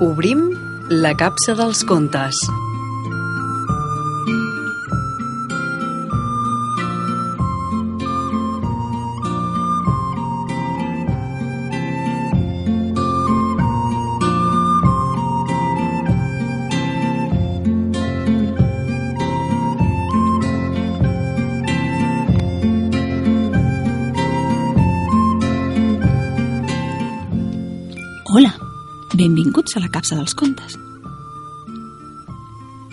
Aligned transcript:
Obrim 0.00 0.46
la 0.88 1.12
capsa 1.14 1.52
dels 1.54 1.84
contes. 1.84 2.69
Hola, 28.32 28.54
benvinguts 29.12 29.74
a 29.74 29.80
la 29.82 29.88
capsa 29.90 30.14
dels 30.14 30.36
contes. 30.38 30.76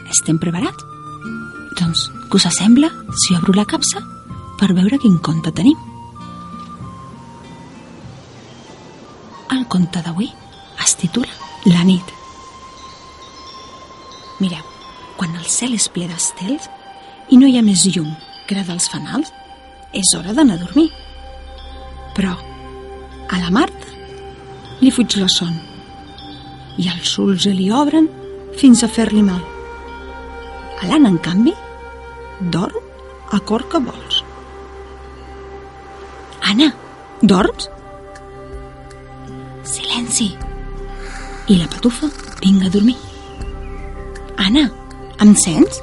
Estem 0.10 0.40
preparats? 0.42 0.86
Doncs, 1.78 2.08
què 2.26 2.40
us 2.40 2.48
sembla 2.56 2.88
si 3.22 3.36
obro 3.38 3.54
la 3.54 3.68
capsa 3.70 4.02
per 4.58 4.72
veure 4.74 4.98
quin 4.98 5.20
conte 5.22 5.52
tenim? 5.54 5.78
El 9.54 9.62
conte 9.70 10.02
d'avui 10.02 10.32
es 10.82 10.96
titula 10.98 11.30
La 11.70 11.84
nit. 11.86 12.10
Mireu, 14.42 14.64
quan 15.20 15.36
el 15.38 15.46
cel 15.46 15.76
és 15.78 15.86
ple 15.94 16.08
d'estels 16.10 16.66
i 17.30 17.38
no 17.38 17.46
hi 17.46 17.60
ha 17.60 17.68
més 17.68 17.86
llum 17.92 18.10
que 18.50 18.58
la 18.58 18.66
dels 18.66 18.90
fanals, 18.90 19.30
és 19.94 20.16
hora 20.18 20.34
d'anar 20.34 20.58
a 20.58 20.64
dormir. 20.66 20.90
Però 22.18 22.34
a 22.34 23.44
la 23.44 23.54
Marta 23.54 23.97
li 24.82 24.92
fuig 24.94 25.18
la 25.18 25.28
son 25.32 25.54
i 26.78 26.88
els 26.92 27.14
ulls 27.22 27.48
li 27.50 27.70
obren 27.74 28.08
fins 28.58 28.84
a 28.84 28.90
fer-li 28.90 29.24
mal. 29.26 29.42
A 30.78 30.90
l'Anna, 30.90 31.10
en 31.10 31.18
canvi, 31.18 31.54
dorm 32.54 32.84
a 33.34 33.40
cor 33.40 33.66
que 33.70 33.82
vols. 33.82 34.22
Anna, 36.48 36.70
dorms? 37.22 37.70
Silenci. 39.68 40.30
I 41.48 41.58
la 41.58 41.68
patufa 41.72 42.10
vinga 42.44 42.68
a 42.68 42.74
dormir. 42.74 42.98
Anna, 44.38 44.68
em 45.24 45.34
sents? 45.36 45.82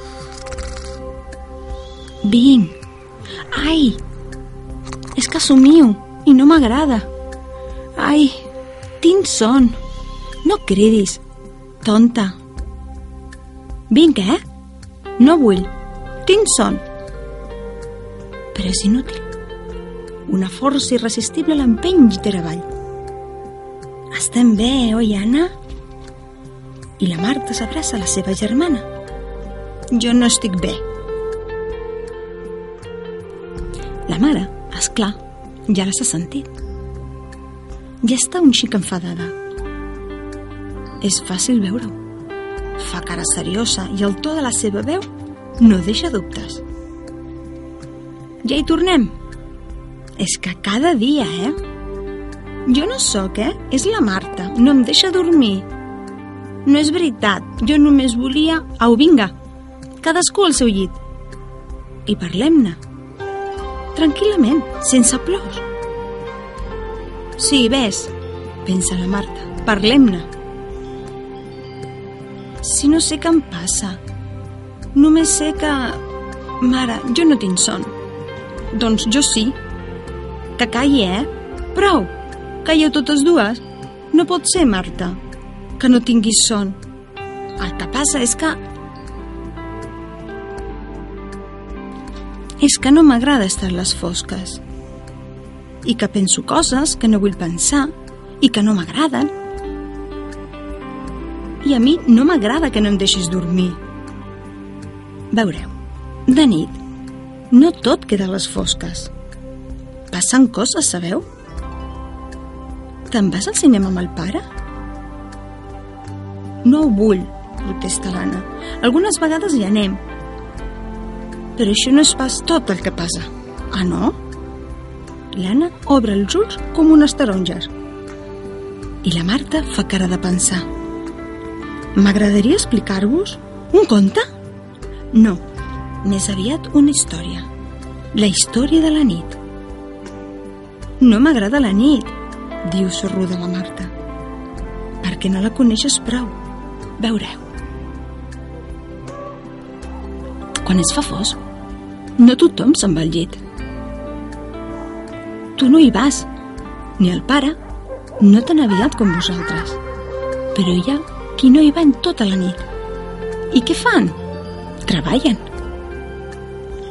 Vinc. 2.25 2.71
Ai, 3.65 3.93
és 5.19 5.29
que 5.31 5.41
somio 5.43 5.91
i 6.27 6.35
no 6.37 6.47
m'agrada. 6.49 7.01
Ai, 7.99 8.31
tinc 9.05 9.27
son. 9.27 9.69
No 10.47 10.57
cridis, 10.65 11.21
tonta. 11.85 12.35
Vinc, 13.91 14.19
eh? 14.19 14.39
No 15.21 15.37
vull. 15.37 15.61
Tinc 16.25 16.49
son. 16.57 16.79
Però 18.57 18.71
és 18.73 18.81
inútil. 18.89 19.21
Una 20.33 20.49
força 20.49 20.95
irresistible 20.97 21.59
l'empeny 21.59 22.09
gitar 22.17 22.39
avall. 22.41 22.65
Estem 24.17 24.57
bé, 24.57 24.73
oi, 24.97 25.13
Anna? 25.21 25.51
I 26.97 27.13
la 27.13 27.21
Marta 27.21 27.53
s'abraça 27.53 27.99
a 27.99 28.05
la 28.07 28.09
seva 28.09 28.33
germana. 28.33 28.81
Jo 30.01 30.17
no 30.17 30.33
estic 30.33 30.57
bé. 30.65 30.73
La 34.09 34.17
mare, 34.17 34.49
és 34.81 34.89
clar, 34.97 35.13
ja 35.69 35.85
les 35.85 36.01
ha 36.01 36.13
sentit. 36.17 36.64
Ja 38.05 38.19
està 38.21 38.41
un 38.45 38.53
xic 38.53 38.75
enfadada. 38.77 39.31
És 41.09 41.23
fàcil 41.25 41.63
veure-ho. 41.63 41.89
Fa 42.91 43.01
cara 43.07 43.25
seriosa 43.31 43.87
i 43.97 44.05
el 44.05 44.19
to 44.21 44.35
de 44.37 44.45
la 44.45 44.53
seva 44.53 44.83
veu 44.85 45.01
no 45.65 45.79
deixa 45.87 46.11
dubtes. 46.13 46.59
Ja 48.45 48.59
hi 48.59 48.67
tornem? 48.69 49.09
És 50.21 50.37
que 50.37 50.53
cada 50.61 50.93
dia, 51.01 51.25
eh? 51.25 51.55
Jo 52.77 52.85
no 52.93 53.01
sóc, 53.01 53.41
eh? 53.41 53.55
És 53.73 53.89
la 53.89 54.05
Marta. 54.05 54.51
No 54.59 54.77
em 54.77 54.85
deixa 54.85 55.13
dormir. 55.15 55.63
No 56.67 56.77
és 56.81 56.93
veritat. 56.93 57.45
Jo 57.65 57.81
només 57.81 58.19
volia... 58.21 58.61
Au, 58.85 58.99
vinga. 59.01 59.33
Cadascú 60.05 60.45
al 60.45 60.57
seu 60.57 60.69
llit. 60.69 60.93
I 62.05 62.21
parlem-ne. 62.21 62.77
Tranquil·lament, 63.97 64.61
sense 64.93 65.17
plors. 65.25 65.65
Sí, 67.37 67.69
ves, 67.69 68.09
pensa 68.67 68.95
la 68.99 69.07
Marta. 69.07 69.43
Parlem-ne. 69.67 70.21
Si 72.63 72.89
no 72.89 73.01
sé 73.03 73.19
què 73.21 73.31
em 73.33 73.41
passa. 73.53 73.95
Només 74.95 75.33
sé 75.41 75.51
que... 75.59 75.73
Mare, 76.65 77.01
jo 77.17 77.27
no 77.27 77.37
tinc 77.41 77.59
son. 77.59 77.83
Doncs 78.81 79.09
jo 79.13 79.23
sí. 79.27 79.49
Que 80.59 80.69
calli, 80.71 81.03
eh? 81.03 81.25
Prou! 81.75 82.07
Calleu 82.65 82.93
totes 82.95 83.25
dues. 83.27 83.61
No 84.15 84.25
pot 84.31 84.47
ser, 84.49 84.65
Marta, 84.71 85.11
que 85.83 85.91
no 85.91 86.01
tinguis 86.01 86.45
son. 86.47 86.71
El 87.59 87.75
que 87.81 87.91
passa 87.93 88.23
és 88.23 88.37
que... 88.39 88.55
És 92.65 92.79
que 92.81 92.95
no 92.95 93.03
m'agrada 93.05 93.51
estar 93.51 93.69
a 93.73 93.75
les 93.75 93.93
fosques. 93.99 94.61
I 95.85 95.95
que 96.01 96.09
penso 96.09 96.45
coses 96.49 96.97
que 96.97 97.09
no 97.09 97.21
vull 97.21 97.37
pensar 97.37 97.89
i 98.41 98.49
que 98.49 98.63
no 98.65 98.75
m'agraden. 98.77 99.29
I 101.65 101.75
a 101.77 101.81
mi 101.81 101.99
no 102.07 102.25
m'agrada 102.29 102.71
que 102.73 102.81
no 102.81 102.93
em 102.93 102.97
deixis 103.01 103.29
dormir. 103.33 103.71
Veureu, 105.35 105.69
de 106.27 106.47
nit, 106.49 106.81
no 107.53 107.73
tot 107.85 108.05
queda 108.09 108.29
a 108.29 108.33
les 108.33 108.49
fosques. 108.49 109.09
Passen 110.13 110.49
coses, 110.49 110.89
sabeu? 110.89 111.25
Te'n 113.13 113.31
vas 113.31 113.49
al 113.51 113.57
cinema 113.59 113.91
amb 113.93 114.01
el 114.05 114.11
pare? 114.17 114.41
No 116.65 116.85
ho 116.85 116.91
vull, 116.97 117.21
protesta 117.61 118.13
l'Anna. 118.15 118.41
Algunes 118.83 119.21
vegades 119.21 119.55
hi 119.55 119.65
anem. 119.69 119.99
Però 121.59 121.71
això 121.71 121.93
no 121.93 122.03
és 122.03 122.15
pas 122.19 122.41
tot 122.49 122.73
el 122.73 122.81
que 122.83 122.95
passa. 122.95 123.23
Ah, 123.75 123.85
no? 123.85 124.15
L'Anna 125.35 125.71
obre 125.91 126.15
els 126.15 126.35
ulls 126.39 126.59
com 126.77 126.93
unes 126.95 127.15
taronges. 127.19 127.67
I 129.05 129.13
la 129.17 129.25
Marta 129.27 129.65
fa 129.75 129.83
cara 129.91 130.07
de 130.11 130.19
pensar. 130.23 130.61
M'agradaria 131.99 132.55
explicar-vos 132.59 133.37
un 133.75 133.89
conte? 133.91 134.23
No, 135.13 135.35
més 136.07 136.29
aviat 136.31 136.71
una 136.79 136.95
història. 136.95 137.43
La 138.15 138.31
història 138.31 138.83
de 138.85 138.93
la 138.95 139.03
nit. 139.07 139.39
No 141.03 141.19
m'agrada 141.21 141.61
la 141.61 141.73
nit, 141.75 142.07
diu 142.73 142.91
sorruda 142.95 143.39
la 143.41 143.51
Marta. 143.51 143.89
Perquè 145.03 145.31
no 145.31 145.43
la 145.43 145.51
coneixes 145.51 145.99
prou. 146.07 146.29
Veureu. 147.03 147.41
Quan 150.65 150.81
es 150.81 150.95
fa 150.97 151.03
fosc, 151.05 151.37
no 152.19 152.39
tothom 152.39 152.73
se'n 152.79 152.95
va 152.97 153.03
al 153.03 153.11
llit. 153.13 153.44
Tu 155.57 155.69
no 155.71 155.79
hi 155.79 155.91
vas, 155.95 156.25
ni 156.99 157.11
el 157.11 157.23
pare 157.23 157.55
no 158.21 158.43
tan 158.43 158.63
aviat 158.63 158.97
com 158.99 159.13
vosaltres. 159.15 159.75
Però 160.55 160.75
hi 160.75 160.85
ha 160.91 160.99
qui 161.39 161.51
no 161.51 161.63
hi 161.63 161.71
va 161.75 161.83
en 161.83 161.93
tota 162.03 162.27
la 162.27 162.39
nit. 162.39 162.61
I 163.55 163.63
què 163.63 163.77
fan? 163.79 164.09
Treballen. 164.89 165.39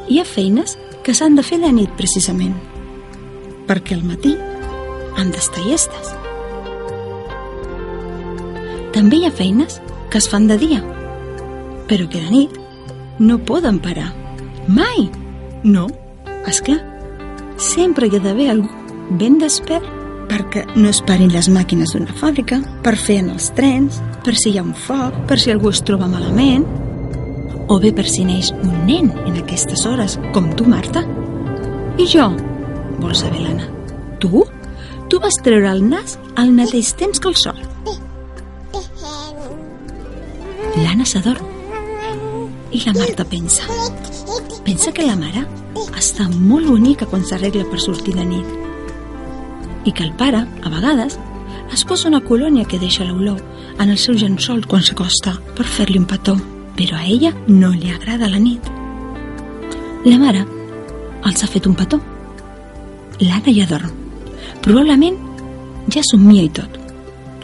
Hi 0.08 0.20
ha 0.20 0.28
feines 0.28 0.78
que 1.04 1.16
s'han 1.16 1.36
de 1.36 1.44
fer 1.44 1.60
de 1.60 1.72
nit, 1.76 1.92
precisament, 2.00 2.56
perquè 3.68 3.98
al 3.98 4.06
matí 4.08 4.36
han 5.20 5.32
d'estar 5.32 5.64
llestes. 5.66 6.14
També 8.96 9.20
hi 9.20 9.28
ha 9.28 9.34
feines 9.34 9.80
que 10.12 10.22
es 10.22 10.30
fan 10.30 10.48
de 10.48 10.60
dia, 10.62 10.80
però 11.90 12.08
que 12.08 12.22
de 12.22 12.32
nit 12.32 12.58
no 13.20 13.40
poden 13.44 13.80
parar. 13.84 14.12
Mai! 14.68 15.10
No, 15.64 15.88
és 16.48 16.60
clar. 16.64 16.93
Sempre 17.58 18.08
hi 18.08 18.18
ha 18.18 18.24
d'haver 18.24 18.50
algú 18.52 18.70
ben 19.20 19.38
despert 19.42 19.86
perquè 20.30 20.64
no 20.76 20.90
es 20.90 21.02
parin 21.06 21.32
les 21.34 21.50
màquines 21.52 21.94
d'una 21.94 22.14
fàbrica, 22.18 22.60
per 22.84 22.96
fer 22.98 23.20
en 23.22 23.30
els 23.34 23.50
trens, 23.58 24.00
per 24.26 24.34
si 24.40 24.54
hi 24.54 24.58
ha 24.58 24.64
un 24.66 24.74
foc, 24.74 25.16
per 25.30 25.38
si 25.40 25.52
algú 25.54 25.70
es 25.70 25.84
troba 25.86 26.08
malament, 26.10 26.66
o 27.68 27.80
bé 27.80 27.94
per 27.96 28.06
si 28.10 28.26
neix 28.26 28.52
un 28.56 28.74
nen 28.88 29.12
en 29.28 29.38
aquestes 29.42 29.86
hores, 29.86 30.18
com 30.34 30.50
tu, 30.58 30.66
Marta. 30.70 31.04
I 32.00 32.08
jo? 32.10 32.30
Vols 33.00 33.24
saber, 33.24 33.44
l'Anna? 33.44 33.70
Tu? 34.24 34.44
Tu 35.12 35.20
vas 35.22 35.38
treure 35.46 35.70
el 35.70 35.84
nas 35.90 36.18
al 36.40 36.54
mateix 36.56 36.94
temps 36.98 37.20
que 37.20 37.30
el 37.30 37.38
sol. 37.38 37.60
L'Anna 40.80 41.06
s'adorm. 41.06 41.52
I 42.74 42.82
la 42.88 42.96
Marta 42.98 43.26
pensa. 43.30 43.68
Pensa 44.66 44.92
que 44.92 45.06
la 45.06 45.20
mare 45.20 45.46
està 45.98 46.28
molt 46.30 46.68
bonica 46.68 47.08
quan 47.10 47.26
s'arregla 47.26 47.66
per 47.70 47.80
sortir 47.82 48.16
de 48.18 48.26
nit. 48.26 48.50
I 49.86 49.92
que 49.92 50.04
el 50.04 50.14
pare, 50.20 50.46
a 50.46 50.72
vegades, 50.72 51.18
es 51.74 51.84
posa 51.84 52.08
una 52.08 52.22
colònia 52.22 52.68
que 52.70 52.80
deixa 52.80 53.06
l'olor 53.08 53.42
en 53.80 53.90
el 53.90 53.98
seu 53.98 54.16
llençol 54.16 54.66
quan 54.70 54.84
s'acosta 54.86 55.36
per 55.58 55.66
fer-li 55.66 56.00
un 56.00 56.08
petó, 56.10 56.36
però 56.78 57.00
a 57.00 57.06
ella 57.06 57.34
no 57.48 57.72
li 57.74 57.92
agrada 57.92 58.30
la 58.30 58.42
nit. 58.42 58.70
La 60.06 60.20
mare 60.20 60.44
els 61.26 61.44
ha 61.44 61.48
fet 61.48 61.68
un 61.68 61.76
petó. 61.80 62.00
L'Anna 63.22 63.54
ja 63.56 63.68
dorm. 63.70 63.92
Probablement 64.64 65.18
ja 65.94 66.04
somia 66.04 66.44
i 66.44 66.52
tot. 66.52 66.80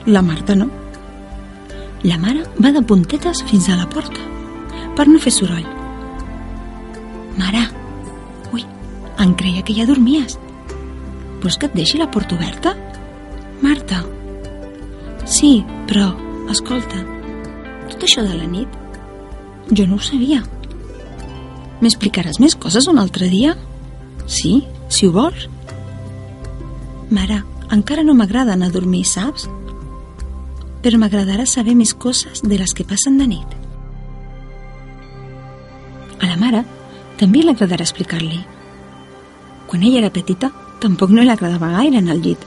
La 0.05 0.21
Marta 0.21 0.55
no. 0.55 0.69
La 2.03 2.17
mare 2.17 2.45
va 2.59 2.71
de 2.71 2.81
puntetes 2.81 3.43
fins 3.49 3.69
a 3.69 3.77
la 3.79 3.87
porta 3.89 4.23
per 4.95 5.07
no 5.07 5.19
fer 5.23 5.31
soroll. 5.31 5.67
Mare, 7.39 7.63
em 9.23 9.33
creia 9.35 9.63
que 9.63 9.75
ja 9.75 9.87
dormies. 9.87 10.37
Vols 11.43 11.57
que 11.59 11.67
et 11.69 11.75
deixi 11.75 11.99
la 11.99 12.09
porta 12.11 12.35
oberta? 12.35 12.75
Marta. 13.61 14.01
Sí, 15.29 15.59
però, 15.87 16.09
escolta, 16.51 17.03
tot 17.91 18.03
això 18.07 18.23
de 18.25 18.35
la 18.35 18.47
nit, 18.47 18.79
jo 19.75 19.85
no 19.87 19.99
ho 19.99 20.03
sabia. 20.03 20.41
M'explicaràs 21.79 22.39
més 22.43 22.55
coses 22.59 22.87
un 22.91 22.99
altre 22.99 23.29
dia? 23.31 23.55
Sí, 24.27 24.63
si 24.89 25.07
ho 25.07 25.13
vols. 25.15 25.47
Mare, 27.09 27.41
encara 27.75 28.03
no 28.03 28.15
m'agrada 28.17 28.53
anar 28.53 28.69
a 28.69 28.75
dormir, 28.75 29.05
saps? 29.07 29.47
Però 30.83 30.99
m'agradarà 30.99 31.45
saber 31.47 31.75
més 31.75 31.93
coses 31.93 32.43
de 32.43 32.59
les 32.59 32.73
que 32.73 32.87
passen 32.87 33.17
de 33.19 33.27
nit. 33.27 33.57
A 36.19 36.27
la 36.27 36.37
mare 36.39 36.63
també 37.19 37.43
li 37.43 37.53
agradarà 37.53 37.85
explicar-li. 37.85 38.41
Quan 39.69 39.83
ella 39.83 39.99
era 40.01 40.09
petita, 40.09 40.49
tampoc 40.81 41.11
no 41.13 41.21
li 41.21 41.29
agradava 41.29 41.69
gaire 41.75 41.99
anar 41.99 42.15
al 42.15 42.23
llit. 42.25 42.41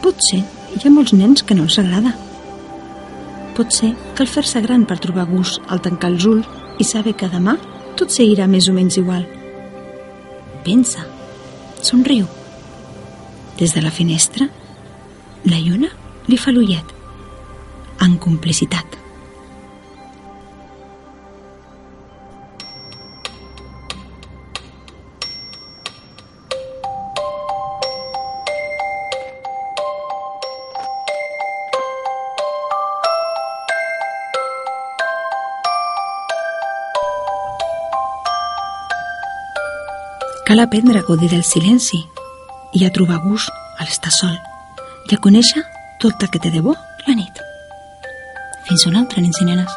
Potser 0.00 0.40
hi 0.40 0.80
ha 0.84 0.92
molts 0.94 1.12
nens 1.12 1.44
que 1.44 1.56
no 1.56 1.66
els 1.68 1.76
agrada. 1.82 2.14
Pot 3.56 3.74
ser 3.76 3.90
que 4.14 4.24
el 4.24 4.30
fer-se 4.30 4.62
gran 4.64 4.86
per 4.88 4.96
trobar 5.04 5.26
gust 5.28 5.60
al 5.68 5.82
tancar 5.84 6.14
els 6.14 6.24
ulls 6.30 6.48
i 6.80 6.86
saber 6.88 7.12
que 7.18 7.28
demà 7.28 7.58
tot 8.00 8.14
seguirà 8.14 8.46
més 8.48 8.70
o 8.70 8.76
menys 8.76 8.96
igual. 9.02 9.26
Pensa, 10.64 11.04
somriu. 11.84 12.24
Des 13.60 13.74
de 13.76 13.84
la 13.84 13.92
finestra, 13.92 14.48
la 15.44 15.60
lluna 15.60 15.92
li 16.28 16.40
fa 16.40 16.54
l'ullet, 16.54 16.96
en 18.00 18.16
complicitat. 18.16 18.96
Cal 40.50 40.58
aprendre 40.58 40.98
a 40.98 41.02
gaudir 41.02 41.28
del 41.30 41.44
silenci 41.44 42.00
i 42.74 42.80
a 42.82 42.88
trobar 42.90 43.20
gust 43.22 43.52
a 43.78 43.84
l'estar 43.86 44.10
sol 44.10 44.32
i 45.06 45.14
a 45.14 45.18
conèixer 45.22 45.62
tot 46.02 46.24
el 46.26 46.30
que 46.32 46.40
té 46.42 46.50
de 46.50 46.58
bo 46.64 46.74
la 47.06 47.14
nit. 47.14 47.38
Fins 48.66 48.82
una 48.90 48.98
altra, 49.04 49.22
nens 49.22 49.38
i 49.38 49.46
nenes. 49.46 49.70